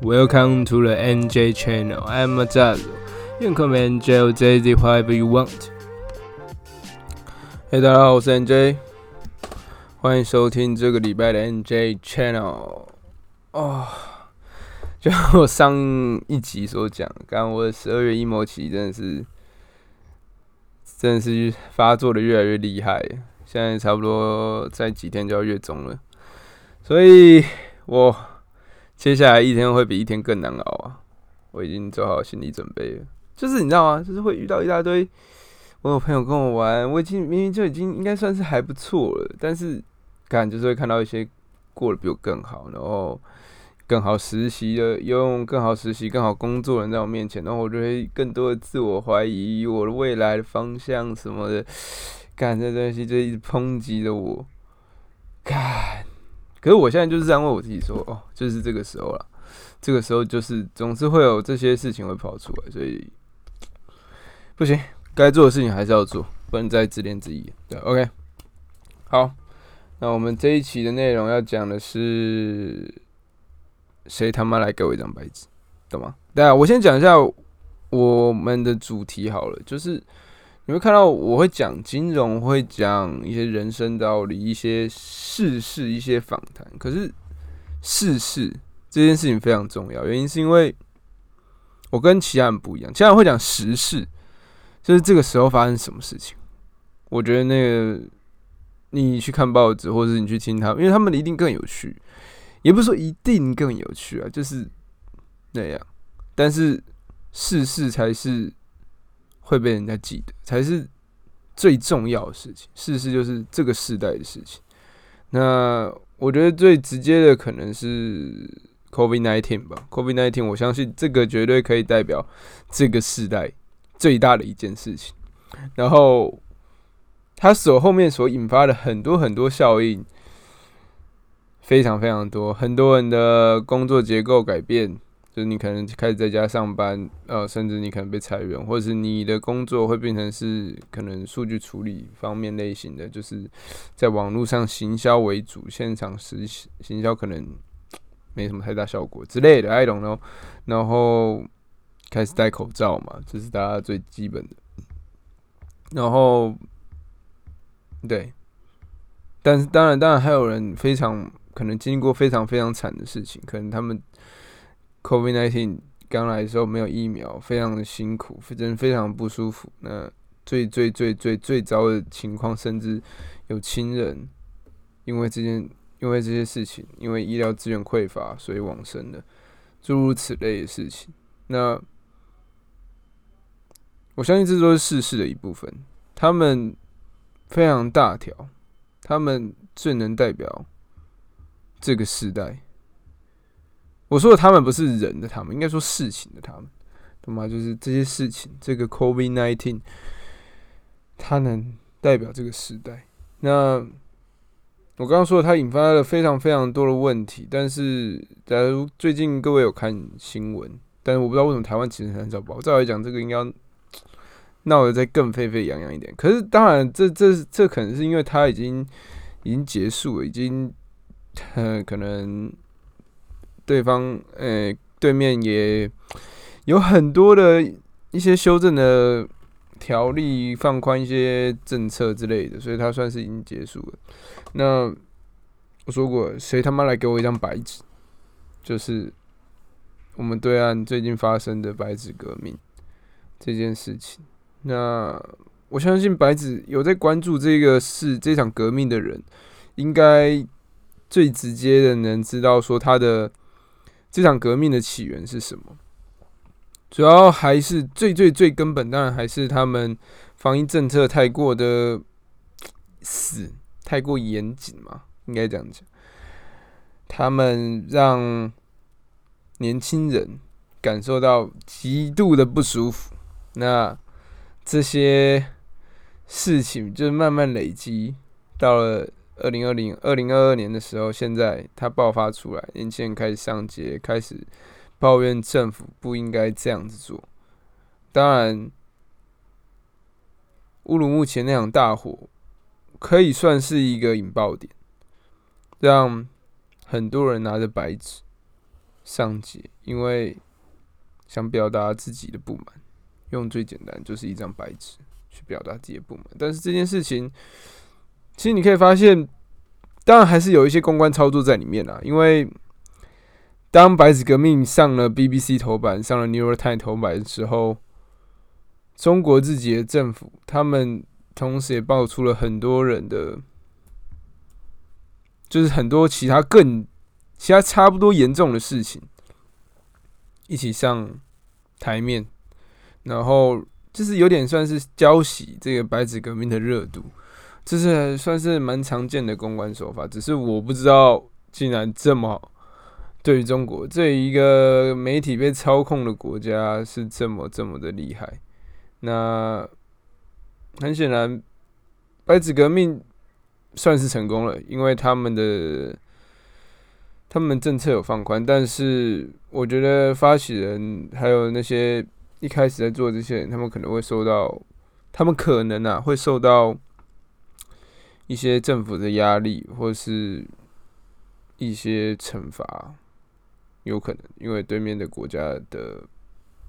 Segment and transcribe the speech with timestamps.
[0.00, 2.04] Welcome to the NJ channel.
[2.06, 2.86] I'm Azaz.
[3.40, 5.70] You can call me NJ or JZ, whatever you want.
[7.68, 8.76] 嘿，大家好，我是 NJ，
[10.00, 12.86] 欢迎收听这个礼拜的 NJ channel。
[13.50, 13.88] 哦，
[15.00, 15.74] 就我上
[16.28, 19.26] 一集所讲，刚刚我十二月 emo 期真的是，
[20.96, 23.04] 真的是发作的越来越厉害。
[23.44, 25.98] 现在差不多在几天就要月中了，
[26.84, 27.44] 所以
[27.86, 28.14] 我
[28.98, 30.98] 接下来一天会比一天更难熬啊！
[31.52, 34.02] 我已经做好心理准备了，就是你知道吗？
[34.02, 35.08] 就是会遇到一大堆
[35.82, 39.80] 我有朋友跟我玩，我已经明明就已经应该算是还不错了，但是
[40.26, 41.26] 感就是会看到一些
[41.72, 43.18] 过得比我更好，然后
[43.86, 51.64] 更好实习的，用更好实习、更好工作的人在我面前，然后我就会更多的自我怀疑，我的未来的方向什么的。
[52.34, 54.44] 感觉这东西就一直抨击着我，
[55.44, 56.07] 干。
[56.68, 59.26] 可是我现在就是这样问我自己说，哦，就是这个时候了，
[59.80, 63.10] 这个时候就是总是会有这些事情会跑出来，所以
[64.54, 64.78] 不行，
[65.14, 67.42] 该做的事情还是要做，不能再自怜自艾。
[67.70, 68.10] 对，OK，
[69.06, 69.30] 好，
[70.00, 72.94] 那我们这一期的内容要讲的是，
[74.04, 75.46] 谁他妈来给我一张白纸，
[75.88, 76.16] 懂吗？
[76.34, 77.14] 对啊，我先讲一下
[77.88, 80.02] 我们的主题好了，就是。
[80.68, 86.62] 你会看到我会讲金融，会讲一些人生道理，一些世事，一些访谈。
[86.78, 87.10] 可是
[87.80, 88.54] 世事
[88.90, 90.76] 这件事情非常重要，原因是因为
[91.88, 94.06] 我跟其他人不一样，其他人会讲时事，
[94.82, 96.36] 就是这个时候发生什么事情。
[97.08, 98.02] 我觉得那个
[98.90, 101.96] 你去看报纸，或者是你去听他们，因为他们一定更有趣，
[102.60, 104.68] 也不是说一定更有趣啊，就是
[105.52, 105.80] 那样。
[106.34, 106.84] 但是
[107.32, 108.52] 世事才是。
[109.48, 110.86] 会被人家记得，才是
[111.56, 112.68] 最重要的事情。
[112.74, 114.60] 事实就是这个时代的事情。
[115.30, 118.46] 那我觉得最直接的可能是
[118.90, 119.86] COVID nineteen 吧。
[119.88, 122.24] COVID nineteen，我相信这个绝对可以代表
[122.70, 123.50] 这个时代
[123.96, 125.14] 最大的一件事情。
[125.74, 126.38] 然后
[127.34, 130.04] 它所后面所引发的很多很多效应，
[131.62, 134.98] 非常非常多，很多人的工作结构改变。
[135.38, 143.48] 就是你可能开始在家上班，呃，甚至你可能被裁员，或者是你的工作会变成是可能数据处理方面类型的，就是
[143.94, 146.44] 在网络上行销为主，现场实
[146.80, 147.46] 行销可能
[148.34, 150.18] 没什么太大效果之类的，I don't know。
[150.64, 151.44] 然后
[152.10, 154.56] 开始戴口罩嘛，这是大家最基本的。
[155.92, 156.52] 然后，
[158.08, 158.32] 对，
[159.40, 164.02] 但是当然，当然还有人非常可能经历过非常非常惨的事情，可能他们。
[165.02, 165.78] COVID-19
[166.08, 169.70] 刚来的时候没有疫苗，非常的辛苦，真非常不舒服。
[169.80, 170.10] 那
[170.44, 173.02] 最最最最最糟的情况，甚至
[173.48, 174.28] 有亲人
[175.04, 175.68] 因为这件
[176.00, 179.22] 因为这些事情，因为医疗资源匮乏，所以往生的，
[179.82, 181.12] 诸如此类的事情。
[181.46, 181.80] 那
[184.14, 185.72] 我相信这都是世事的一部分。
[186.14, 186.74] 他们
[187.48, 188.48] 非常大条，
[189.02, 190.66] 他们最能代表
[191.80, 192.60] 这个时代。
[194.08, 196.66] 我说的他们不是人的他们，应该说事情的他们，
[197.20, 197.46] 懂吗？
[197.46, 199.80] 就是这些事情，这个 COVID nineteen，
[201.18, 203.04] 它能代表这个时代。
[203.40, 203.86] 那
[204.96, 210.70] 我刚刚说它引发了非常非常多的问题，但是假如最近各位有看新闻，
[211.02, 212.58] 但是我不知道为什么台湾其实很少报。
[212.62, 213.36] 照来讲，这个应该
[214.62, 216.14] 闹得再更沸沸扬扬一点。
[216.16, 218.86] 可是当然，这这这可能是因为它已经
[219.42, 220.72] 已经结束了，已经
[221.56, 222.50] 呃可能。
[223.68, 225.90] 对方，呃，对面也
[226.64, 227.62] 有很多的
[228.12, 229.28] 一些修正的
[229.78, 233.92] 条例，放宽一些政策之类的，所以他算是已经结束了。
[234.54, 234.90] 那
[235.84, 237.82] 我说过，谁他妈来给我一张白纸？
[238.62, 239.12] 就是
[240.16, 242.56] 我们对岸最近发生的白纸革命
[243.38, 244.24] 这件事情。
[244.62, 245.22] 那
[245.68, 249.22] 我相信白纸有在关注这个事这场革命的人，
[249.74, 250.42] 应该
[251.10, 253.30] 最直接的能知道说他的。
[254.10, 255.76] 这场革命的起源是什么？
[256.90, 259.96] 主要还是最最最根本，当然还是他们
[260.36, 262.00] 防疫政策太过的
[263.02, 263.52] 死，
[263.84, 265.82] 太过严谨嘛，应该这样讲。
[267.06, 268.52] 他们让
[269.58, 270.38] 年轻人
[270.80, 273.14] 感受到极度的不舒服，
[273.54, 273.96] 那
[274.64, 275.46] 这些
[276.26, 278.14] 事情就慢慢累积
[278.56, 279.08] 到了。
[279.40, 284.46] 二零二零、二零二二年的时候，现在它爆发出来，年轻人开始上街，开始
[284.98, 287.22] 抱怨政府不应该这样子做。
[288.10, 288.70] 当然，
[290.84, 292.28] 乌鲁木齐那场大火
[292.98, 294.72] 可以算是一个引爆点，
[295.80, 296.26] 让
[296.86, 298.22] 很多人拿着白纸
[299.04, 300.36] 上街，因为
[301.26, 302.64] 想表达自己的不满，
[303.30, 304.96] 用最简单就是一张白纸
[305.30, 306.24] 去表达自己的不满。
[306.38, 307.30] 但是这件事情，
[308.38, 309.28] 其实你可以发现，
[310.04, 312.00] 当然还是有一些公关操作在里面啊。
[312.02, 312.48] 因为
[313.70, 317.76] 当白纸革命上了 BBC 头版、上了 New York Times 头版的时候，
[318.96, 321.04] 中国自己的政府他们
[321.34, 323.38] 同时也爆出了很多人的。
[325.48, 326.86] 就是很多其他更
[327.38, 329.00] 其他差不多严重的事情
[330.46, 331.08] 一起上
[331.78, 332.26] 台面，
[333.04, 337.02] 然后就是有点算是浇熄这个白纸革命的热度，
[337.68, 340.06] 这是算是蛮常见的公关手法。
[340.06, 341.22] 只是我不知道，
[341.52, 342.40] 竟然这么
[343.22, 348.40] 对于中国这一个媒体被操控的国家是这么这么的厉害。
[349.00, 349.68] 那
[350.80, 351.42] 很显然，
[352.24, 352.98] 白纸革命。
[353.74, 355.94] 算是成功了，因为他们的
[357.28, 362.04] 他们政策有放宽，但是我觉得发起人还有那些
[362.40, 364.60] 一开始在做这些人，他们可能会受到，
[365.12, 366.74] 他们可能啊会受到
[368.28, 370.46] 一些政府的压力，或是
[371.56, 372.94] 一些惩罚，
[373.82, 376.06] 有可能，因为对面的国家的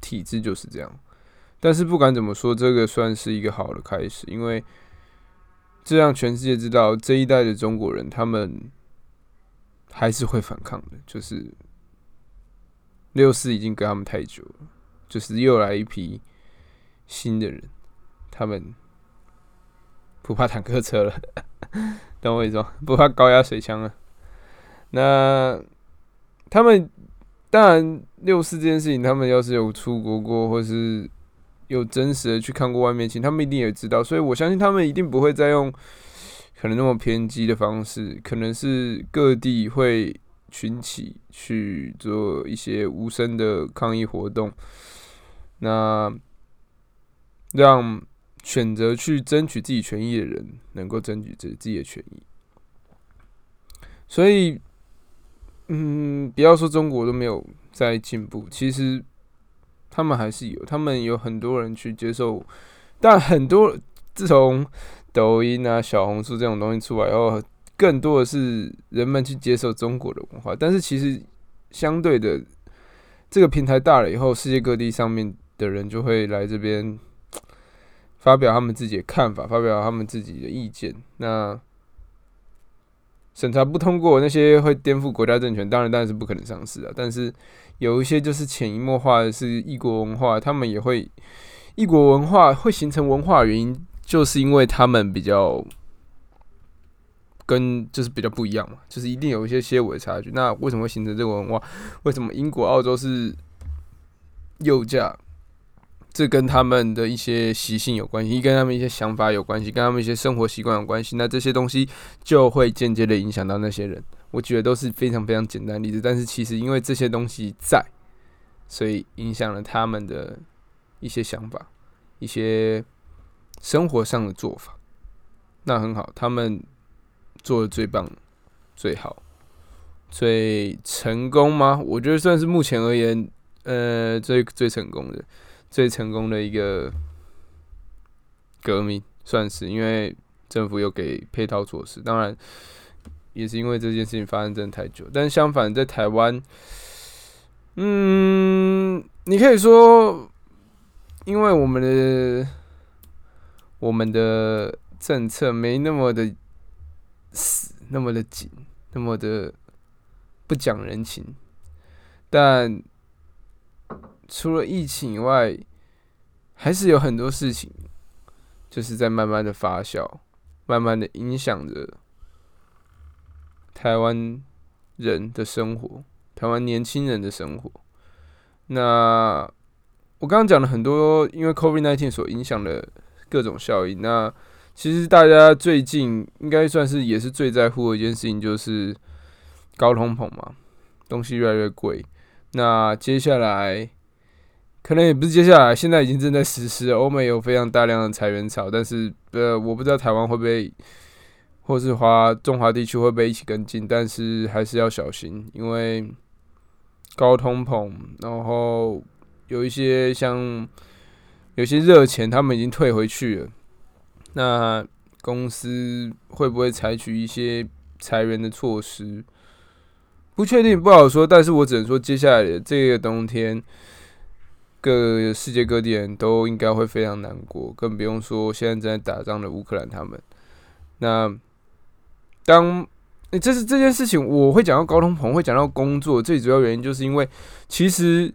[0.02, 1.00] 体制就是这样。
[1.60, 4.64] 但是不管怎么说，这个算是一个好的开始，因为。
[5.82, 8.70] 这让全世界知道，这一代的中国人，他们
[9.90, 10.98] 还是会反抗的。
[11.08, 11.52] 就是
[13.14, 14.68] 六四已经跟他们太久了，
[15.08, 16.22] 就是又来一批
[17.08, 17.64] 新的人，
[18.30, 18.76] 他们
[20.22, 21.20] 不怕坦克车了，
[22.22, 22.72] 懂我意思吗？
[22.86, 23.94] 不怕高压水枪了。
[24.92, 25.60] 那
[26.50, 26.90] 他们
[27.50, 31.10] 当然六四这件事情，他们要是有出国过，或是。
[31.70, 35.72] 有真实的去看过外面情，他们一定也知道，所以我相信他们一定不会再用
[36.60, 40.20] 可能那么偏激的方式，可能是各地会
[40.50, 44.52] 群起去做一些无声的抗议活动，
[45.60, 46.12] 那
[47.54, 48.02] 让
[48.44, 52.24] 选择去争取自己权益的人能够争取自自己的权益。
[54.08, 54.60] 所以，
[55.68, 59.04] 嗯，不要说中国都没有在进步，其实。
[59.92, 62.46] 他们还是有，他们有很多人去接受，
[63.02, 63.76] 但很多
[64.14, 64.66] 自从
[65.12, 67.42] 抖音啊、小红书这种东西出来后，
[67.76, 70.56] 更多的是人们去接受中国的文化。
[70.56, 71.20] 但是其实
[71.72, 72.40] 相对的，
[73.32, 76.98] 这个平台大了以后，世界各地上面的人就会来这边
[78.20, 80.94] 发表他们自己的看法，发表他们自己的意见。
[81.18, 81.60] 那
[83.34, 86.92] 审查不通过那些会颠覆国家政权，当然当然是不可能上市啊。
[86.94, 87.34] 但是
[87.78, 91.10] 有一些就是潜移默化的是异国文化，他们也会
[91.76, 95.64] 异国文化会形成文化原因，就是因为他们比较
[97.46, 100.30] 跟就是比较不一样嘛，就是一定有一些些微的差距。
[100.32, 101.64] 那为什么会形成这个文化？
[102.04, 103.34] 为什么英国、澳洲是
[104.58, 105.18] 右驾？
[106.12, 111.16] 这跟他们的一些习性有关系，跟他们一些想法有关系，跟他们一些生活习惯有关系。
[111.16, 111.88] 那这些东西
[112.24, 114.04] 就会间接的影响到那些人。
[114.32, 117.84] 我觉得都是非常非常简单例子，但是其实因为这些东西在，
[118.68, 120.38] 所以影响了他们的
[121.00, 121.68] 一些想法、
[122.20, 122.84] 一些
[123.62, 124.76] 生活上的做法。
[125.64, 126.62] 那很好，他们
[127.42, 128.10] 做的最棒、
[128.76, 129.22] 最好、
[130.10, 131.80] 最成功吗？
[131.84, 133.30] 我觉得算是目前而言，
[133.64, 135.24] 呃，最最成功的。
[135.70, 136.92] 最成功的一个
[138.64, 140.16] 革命，算是因为
[140.50, 142.36] 政府有给配套措施，当然
[143.34, 145.08] 也是因为这件事情发生真的太久。
[145.14, 146.42] 但相反，在台湾，
[147.76, 150.30] 嗯，你可以说，
[151.26, 152.48] 因为我们的
[153.78, 156.34] 我们的政策没那么的
[157.32, 158.50] 死，那么的紧，
[158.94, 159.54] 那么的
[160.48, 161.36] 不讲人情，
[162.30, 162.82] 但。
[164.30, 165.58] 除了疫情以外，
[166.54, 167.72] 还是有很多事情，
[168.70, 170.06] 就是在慢慢的发酵，
[170.68, 171.90] 慢慢的影响着
[173.74, 174.40] 台湾
[174.98, 176.04] 人的生活，
[176.36, 177.72] 台湾年轻人的生活。
[178.68, 179.50] 那
[180.20, 182.88] 我刚刚讲了很多，因为 COVID-19 所影响的
[183.30, 184.02] 各种效应。
[184.02, 184.32] 那
[184.76, 188.96] 其实大家最近应该算是也是最在乎的一件事情，就是
[189.76, 190.54] 高通膨嘛，
[191.08, 192.06] 东西越来越贵。
[192.52, 193.90] 那接下来。
[194.82, 196.90] 可能也不是接下来，现在已经正在实施。
[196.92, 200.72] 欧美有非常大量的裁员潮，但是呃，我不知道台湾会不会，
[201.62, 206.12] 或是华中华地区会不会一起跟进，但是还是要小心，因为
[207.16, 209.04] 高通膨，然后
[209.50, 210.68] 有一些像
[211.56, 213.48] 有些热钱，他们已经退回去了。
[214.34, 214.86] 那
[215.22, 217.68] 公司会不会采取一些
[218.00, 219.24] 裁员的措施？
[220.36, 223.62] 不确定不好说，但是我只能说，接下来的这个冬天，
[224.82, 230.20] 各世界各地人都应该会非常难过，更不用说现在正在打仗的乌克兰他们。
[231.00, 231.34] 那
[232.46, 232.88] 当
[233.40, 237.30] 这是这件事情，我会讲到高通膨，会讲到工作，最主要原因就是因为，
[237.68, 238.34] 其实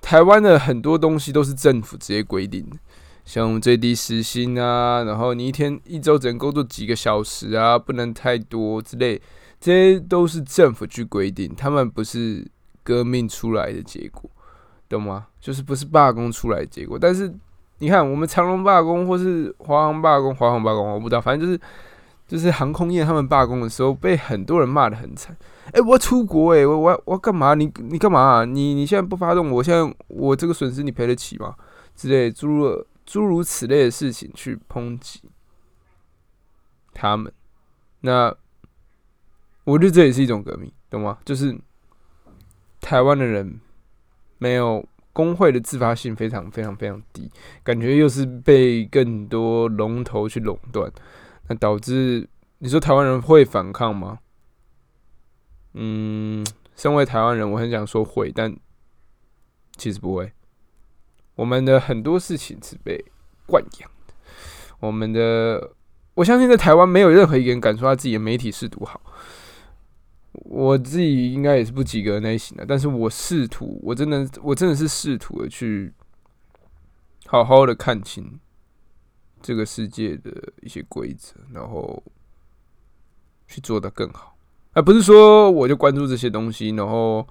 [0.00, 2.76] 台湾的很多东西都是政府直接规定的，
[3.24, 9.22] 像最低时薪啊，然后你一天一周只能工作几个小时啊，不能太多之类，
[9.60, 12.44] 这些都是政府去规定，他们不是
[12.82, 14.28] 革命出来的结果，
[14.88, 15.26] 懂吗？
[15.40, 16.98] 就是不是罢工出来结果。
[16.98, 17.32] 但是
[17.78, 21.60] 你看，我们长隆罢工，或是华航罢工，华航罢工，我不知道，反正就是。
[22.28, 25.36] 就是航空业他们罢工的时候，被很多人骂的很惨。
[25.70, 27.54] 哎，我要出国哎，我我我干嘛？
[27.54, 28.44] 你你干嘛？
[28.44, 31.54] 你你现在不发动，我现在我这个损失你赔得起吗？
[31.94, 35.20] 之类诸如诸如此类的事情去抨击
[36.92, 37.32] 他们。
[38.00, 38.34] 那
[39.62, 41.18] 我觉得这也是一种革命，懂吗？
[41.24, 41.56] 就是
[42.80, 43.60] 台湾的人
[44.38, 47.30] 没有工会的自发性非常非常非常低，
[47.62, 50.90] 感觉又是被更多龙头去垄断。
[51.48, 52.28] 那导致
[52.58, 54.18] 你说台湾人会反抗吗？
[55.74, 58.56] 嗯，身为台湾人，我很想说会，但
[59.76, 60.32] 其实不会。
[61.34, 63.04] 我们的很多事情是被
[63.46, 64.14] 惯养的。
[64.80, 65.72] 我们的，
[66.14, 69.00] 我相信在台湾没有任何一个人敢说他自己的媒体是独好。
[70.44, 75.92] 我自己应该也是不及格类型的，但是我试图，我真的，我真的是试图的去
[77.26, 78.38] 好好的看清。
[79.42, 82.02] 这个世界的一些规则，然后
[83.46, 84.36] 去做的更好，
[84.72, 87.24] 而不是说我就关注这些东西，然后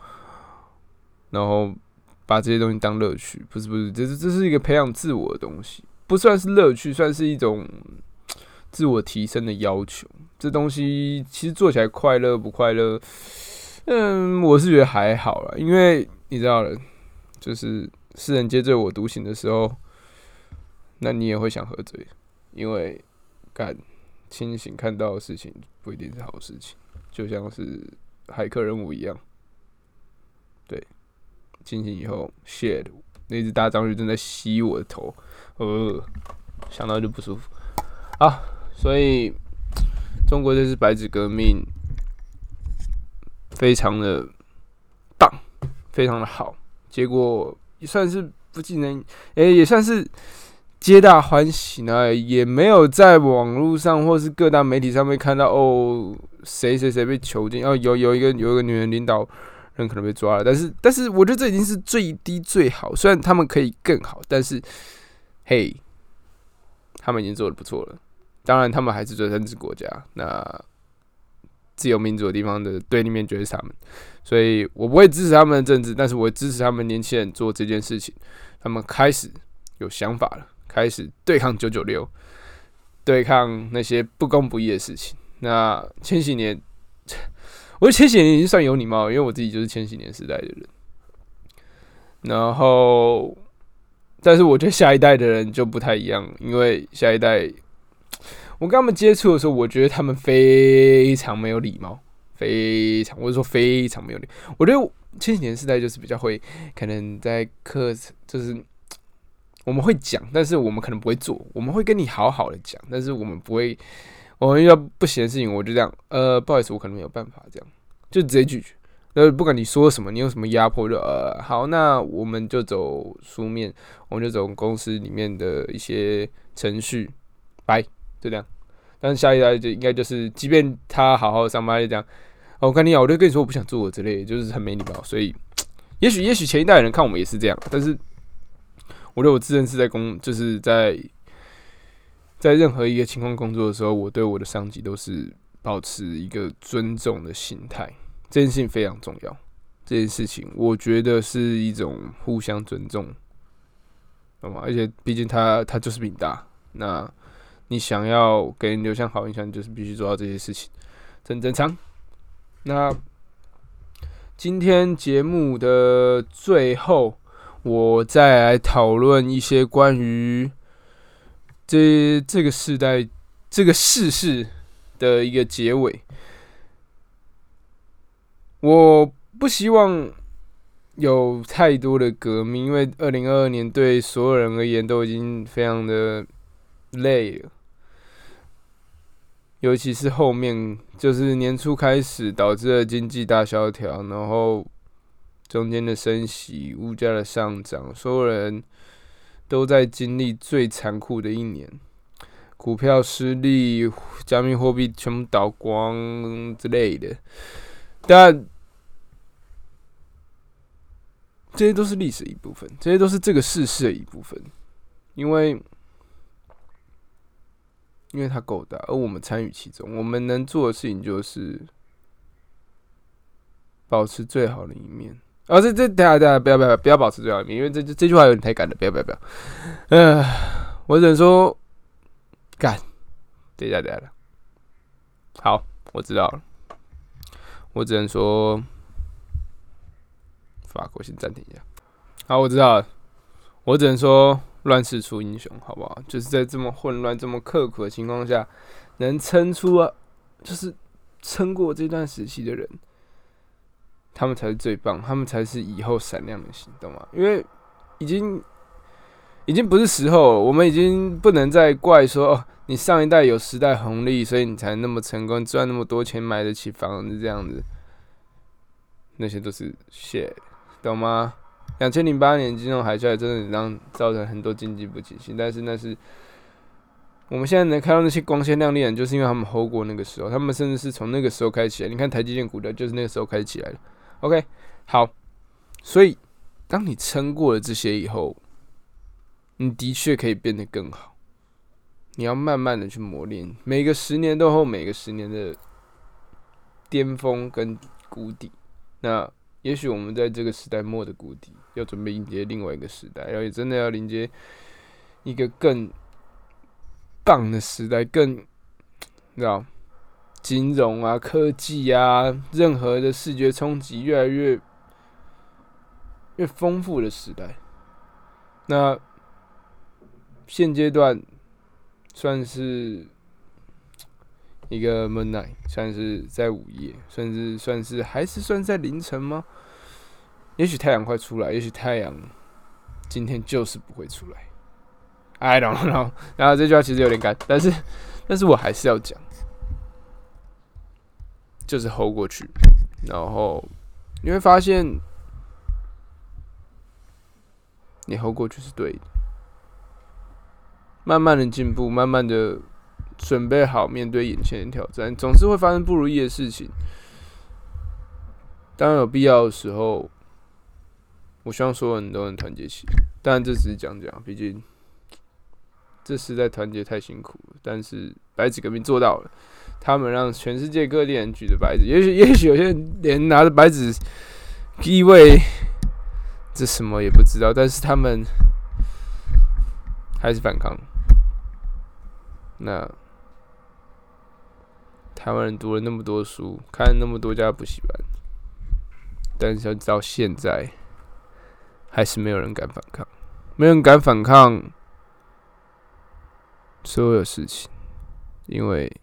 [1.32, 1.74] 然后
[2.26, 7.68] 把这些东西当乐趣，不是不是，这是这是一个培养自我的东西，不算是乐趣，算是一种
[8.76, 10.06] 自我提升的要求。
[10.38, 13.00] 这东西其实做起来快乐不快乐？
[13.86, 16.78] 嗯，我是觉得还好啦，因为你知道了，
[17.40, 19.74] 就是世人皆醉我独醒的时候。
[21.00, 22.06] 那你也会想喝醉，
[22.52, 23.02] 因为
[23.54, 23.74] 干
[24.30, 26.76] 清醒看到的事情不一定是好事情，
[27.12, 27.82] 就像是
[28.28, 29.18] 海客任务一样。
[30.68, 30.86] 对，
[31.64, 32.86] 清醒以后，shit，
[33.28, 35.16] 那只大章鱼正在吸我的头，
[35.60, 36.04] 呃，
[36.70, 37.50] 想到就不舒服。
[38.20, 38.42] 啊，
[38.76, 39.34] 所以
[40.28, 41.66] 中国这次白纸革命
[43.52, 44.28] 非常的
[45.18, 45.32] 棒，
[45.92, 46.56] 非常的好，
[46.90, 49.04] 结果也算是不技能，
[49.36, 50.08] 哎，也算是。
[50.78, 59.28] 皆大欢喜呢，也没有在网络上或是各大媒体上面看到哦，谁谁谁被囚禁，哦，有有一个有一个女人领导
[59.78, 64.62] 人可能被抓了，但是但是我觉得这已经是最低最好，虽然他们可以更好，但是
[65.46, 65.76] 嘿，
[66.98, 67.98] 他们已经做的不错了。
[68.46, 70.62] 当然，他们还是最政治国家，那
[71.76, 73.74] 自由民主的地方的对立面就是他们，
[74.24, 78.14] 所以我不会支持他们的政治，但是我会支持他们年轻人做这件事情，
[78.62, 79.30] 他们开始
[79.80, 80.48] 有想法了。
[80.68, 82.06] 开始对抗九九六，
[83.06, 85.18] 对抗那些不公不义的事情。
[85.40, 86.60] 那千禧年，
[87.80, 90.68] 我觉得千禧年已经算有礼貌，因为我自己就是千禧年时代的人。
[92.24, 93.38] 然后，
[94.22, 97.50] 但是我觉得下一代的人就不太一样， 因为下一代，
[98.60, 102.00] 我跟他们接触的时候，我觉得他们非常没有礼貌，
[102.36, 104.28] 非常，或者说非常没有礼。
[104.58, 106.42] 我觉得千禧年时代就是比较会，
[106.76, 107.94] 可能在课
[108.28, 108.56] 就是。
[109.66, 111.44] 我们会讲，但是我们可能不会做。
[111.52, 113.76] 我们会跟你好好的讲，但是我们不会。
[114.38, 117.68] 我们遇到不行的事情，我就这样，呃，不好意思，我可能没有办法这样，
[118.12, 118.76] 就直接拒绝。
[119.16, 123.74] 呃，不管你说什么，你有什么压迫，就呃，好，那我们就走书面，
[124.08, 127.10] 我们就走公司里面的一些程序，
[127.66, 127.84] 拜，
[128.26, 128.46] 就这样。
[129.00, 132.04] 但是下一代就应该就是，即便他好好上班，就这样。
[132.60, 135.02] 哦，我跟你讲，我就跟你说我不想做之类，就是很没礼貌。
[135.04, 135.34] 所以，
[136.00, 137.98] 也许也许前一代人看我们也是这样，但是。
[139.14, 141.00] 我觉得我自认是在工，就是在
[142.38, 147.90] 在任何一个情况工作的时候，我对我的上级都是保持一个尊重的心态，
[148.30, 149.38] 这件事情非常重要。
[149.86, 153.08] 这件事情我觉得是一种互相尊重，
[154.42, 154.60] 懂吗？
[154.66, 157.10] 而且毕竟他他就是比你大，那
[157.68, 160.70] 你想要给人留下好印象，就是必须做到这些事情，
[161.28, 161.78] 很正常。
[162.64, 162.96] 那
[164.38, 167.18] 今天节目的最后。
[167.68, 170.52] 我再来讨论一些关于
[171.66, 173.10] 这这个时代、
[173.50, 174.46] 这个世事
[175.00, 176.02] 的一个结尾。
[178.60, 180.12] 我不希望
[180.94, 186.24] 有太多的革命，因为二零二二年对所有人而言都已经非常的
[186.92, 187.50] 累了。
[189.66, 194.64] 尤其是后面就是年初开始导致了经济大萧条，然后
[195.48, 198.64] 中间的升息、物价的上涨，所有人
[199.48, 201.68] 都在经历最残酷的一年。
[202.56, 203.92] 股票失利，
[204.24, 207.18] 加密货币全部倒光之类的，
[208.02, 208.46] 但
[211.56, 214.40] 这些都是历史一部分，这些都是这个世事的一部分，
[215.16, 215.60] 因为
[218.16, 221.62] 因为它够大，而我们参与其中，我们能做的事情就是
[223.90, 225.20] 保持最好的一面。
[225.48, 229.20] 哦，这这等下等下，不要不要不要保持最好的一面，因为这这句话有点太赶了，不要不要不要。
[229.90, 230.24] 呃，
[230.88, 231.58] 我只能说。
[232.58, 232.80] 干，
[233.58, 234.14] 等下，等下，
[235.44, 236.42] 好，我知道了。
[237.74, 238.64] 我只能说，
[240.66, 241.62] 法国先暂停一下。
[242.28, 242.88] 好，我知道了。
[243.66, 245.98] 我只能说，乱世出英雄，好不好？
[246.08, 248.48] 就是在这么混乱、这么刻苦的情况下，
[248.98, 249.92] 能撑出，啊，
[250.44, 250.72] 就是
[251.24, 252.70] 撑过这段时期的人，
[254.14, 257.08] 他们才是最棒，他们才是以后闪亮的星，懂吗？
[257.14, 257.44] 因为
[257.98, 258.44] 已经。
[259.48, 267.64] 已经不是时候，我们已经不能再怪说哦，你上一代有时代红利，所以你才那么成功，赚那么多钱，买得起房子这样子。
[269.18, 270.34] 那些都是 shit，
[270.82, 271.36] 懂吗？
[271.80, 275.96] 两千零八年金融海啸真的让造成很多经济不景气，但是那是
[277.30, 281.90] 我们现在能看到那些光鲜亮丽人，就是因为他们活过那个时候，他们甚至是从那个时候开始起来。
[281.90, 283.78] 你看台积电股的，就是那个时候开始起来的。
[284.22, 284.44] OK，
[284.86, 285.10] 好，
[285.84, 286.18] 所以
[286.68, 288.36] 当你撑过了这些以后。
[289.58, 291.16] 你的确可以变得更好，
[292.16, 293.56] 你要慢慢的去磨练。
[293.64, 295.56] 每个十年都有每个十年的
[296.90, 297.80] 巅峰跟
[298.10, 298.52] 谷底。
[299.00, 299.32] 那
[299.66, 304.30] 也许我们在这个时代末的谷底，要准备迎接另外一个时代，然后也真的要迎接
[305.24, 305.92] 一个更
[307.24, 308.38] 棒的时代，更
[309.36, 309.66] 知道
[310.44, 314.62] 金融啊、科技啊，任何的视觉冲击越来越
[316.36, 317.58] 越丰富的时代。
[318.68, 319.00] 那。
[320.48, 321.20] 现阶段
[322.14, 323.08] 算是
[324.70, 329.44] 一个 midnight，算是在午夜，甚至算是还是算在凌晨吗？
[330.58, 332.16] 也许太阳快出来，也许太阳
[333.10, 334.48] 今天就是不会出来。
[335.40, 336.12] I don't know。
[336.38, 337.74] 然后这句话其实有点干，但是
[338.28, 339.20] 但是我还是要讲，
[341.68, 342.50] 就是 hold 过去，
[343.06, 343.64] 然后
[344.24, 345.00] 你会发现，
[348.06, 349.00] 你 hold 过去是对的。
[351.04, 352.58] 慢慢的进步，慢慢的
[353.18, 356.70] 准备好面对眼前的挑战，总是会发生不如意的事情。
[358.78, 360.10] 当然有必要的时候，
[361.44, 362.96] 我希望所有人都能团结起来。
[363.22, 364.62] 当然这只是讲讲，毕竟
[366.04, 367.56] 这实在团结太辛苦了。
[367.62, 369.32] 但是白纸革命做到了，
[369.80, 373.94] 他们让全世界各地人举着白纸，也许也许有些人连拿着白纸
[374.84, 375.40] 意味
[376.54, 378.24] 这什么也不知道，但是他们
[380.20, 380.78] 还是反抗。
[382.58, 382.90] 那
[385.26, 388.00] 台湾人读了那么多书，看了那么多家补习班，
[389.40, 390.70] 但是到现在
[391.90, 393.08] 还是没有人敢反抗，
[393.56, 394.62] 没人敢反抗
[396.84, 397.72] 所有事情，
[398.46, 399.02] 因为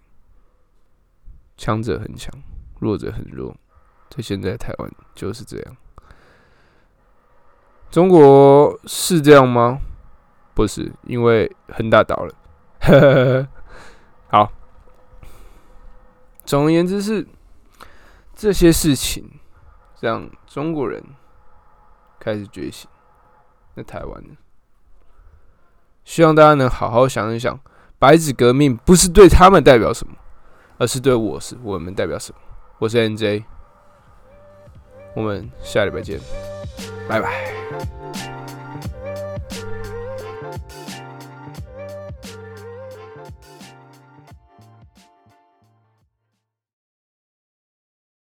[1.56, 2.32] 强者很强，
[2.78, 3.56] 弱者很弱，
[4.08, 5.76] 在现在台湾就是这样。
[7.90, 9.80] 中国是这样吗？
[10.54, 13.48] 不是，因为恒大倒了。
[14.30, 14.52] 好。
[16.52, 17.26] 总而言之是
[18.34, 19.40] 这些事情
[20.00, 21.02] 让中国人
[22.20, 22.86] 开始觉醒。
[23.72, 24.36] 那台湾呢？
[26.04, 27.58] 希望大家能好好想一想，
[27.98, 30.14] 白纸革命不是对他们代表什么，
[30.76, 32.38] 而是对我是我们代表什么。
[32.80, 33.44] 我是 NJ，
[35.16, 36.20] 我们下礼拜见，
[37.08, 37.61] 拜拜。